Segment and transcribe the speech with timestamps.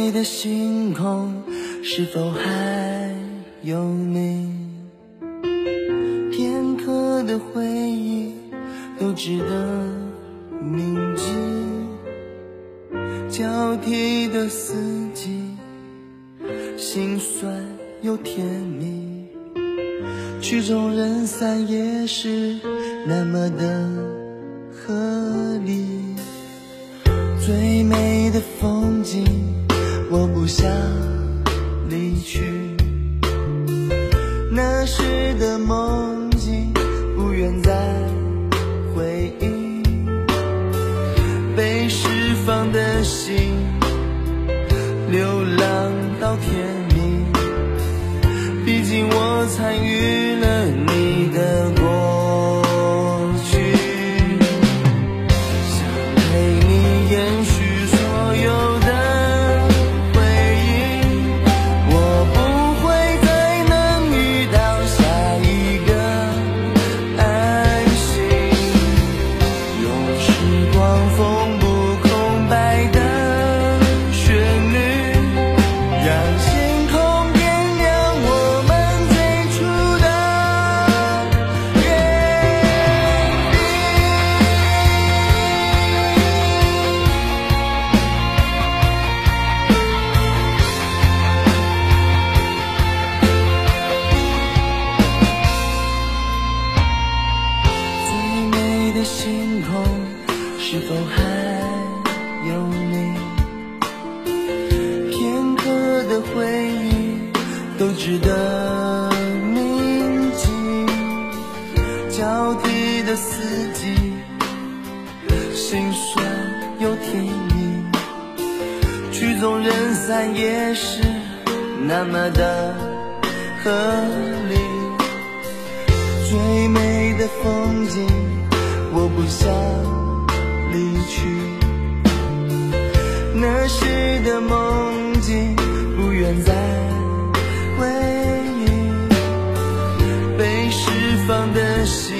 [0.00, 1.42] 你的星空
[1.82, 3.12] 是否还
[3.62, 4.48] 有你？
[6.30, 8.32] 片刻的回忆
[8.98, 9.84] 都值得
[10.62, 11.24] 铭记，
[13.28, 14.74] 交替的四
[15.12, 15.42] 季，
[16.76, 17.52] 心酸
[18.00, 19.26] 又甜蜜，
[20.40, 22.56] 曲终人散也是
[23.04, 23.88] 那么的
[24.72, 25.88] 合理。
[27.44, 29.24] 最美的风景，
[30.10, 30.66] 我不想
[31.90, 32.74] 离去。
[34.50, 36.72] 那时的梦境，
[37.14, 37.72] 不愿再
[38.94, 39.82] 回忆。
[41.54, 42.08] 被释
[42.46, 43.52] 放的心，
[45.10, 47.26] 流浪到天明。
[48.64, 50.36] 毕竟我参与
[100.70, 101.22] 是否还
[102.46, 102.52] 有
[102.92, 103.16] 你？
[105.10, 105.64] 片刻
[106.10, 107.32] 的回忆，
[107.78, 109.10] 都值得
[109.54, 110.50] 铭记。
[112.10, 113.40] 交替的四
[113.72, 114.12] 季，
[115.54, 116.22] 心酸
[116.80, 117.82] 又甜蜜，
[119.10, 121.00] 曲终人散也是
[121.86, 122.74] 那么的
[123.64, 123.70] 合
[124.50, 124.58] 理。
[126.28, 128.06] 最美的风景，
[128.92, 129.48] 我不想
[130.72, 131.26] 离去。
[133.34, 135.54] 那时的梦境，
[135.96, 136.52] 不愿再
[137.78, 137.86] 回
[138.64, 138.66] 忆。
[140.36, 140.90] 被释
[141.26, 142.16] 放的心，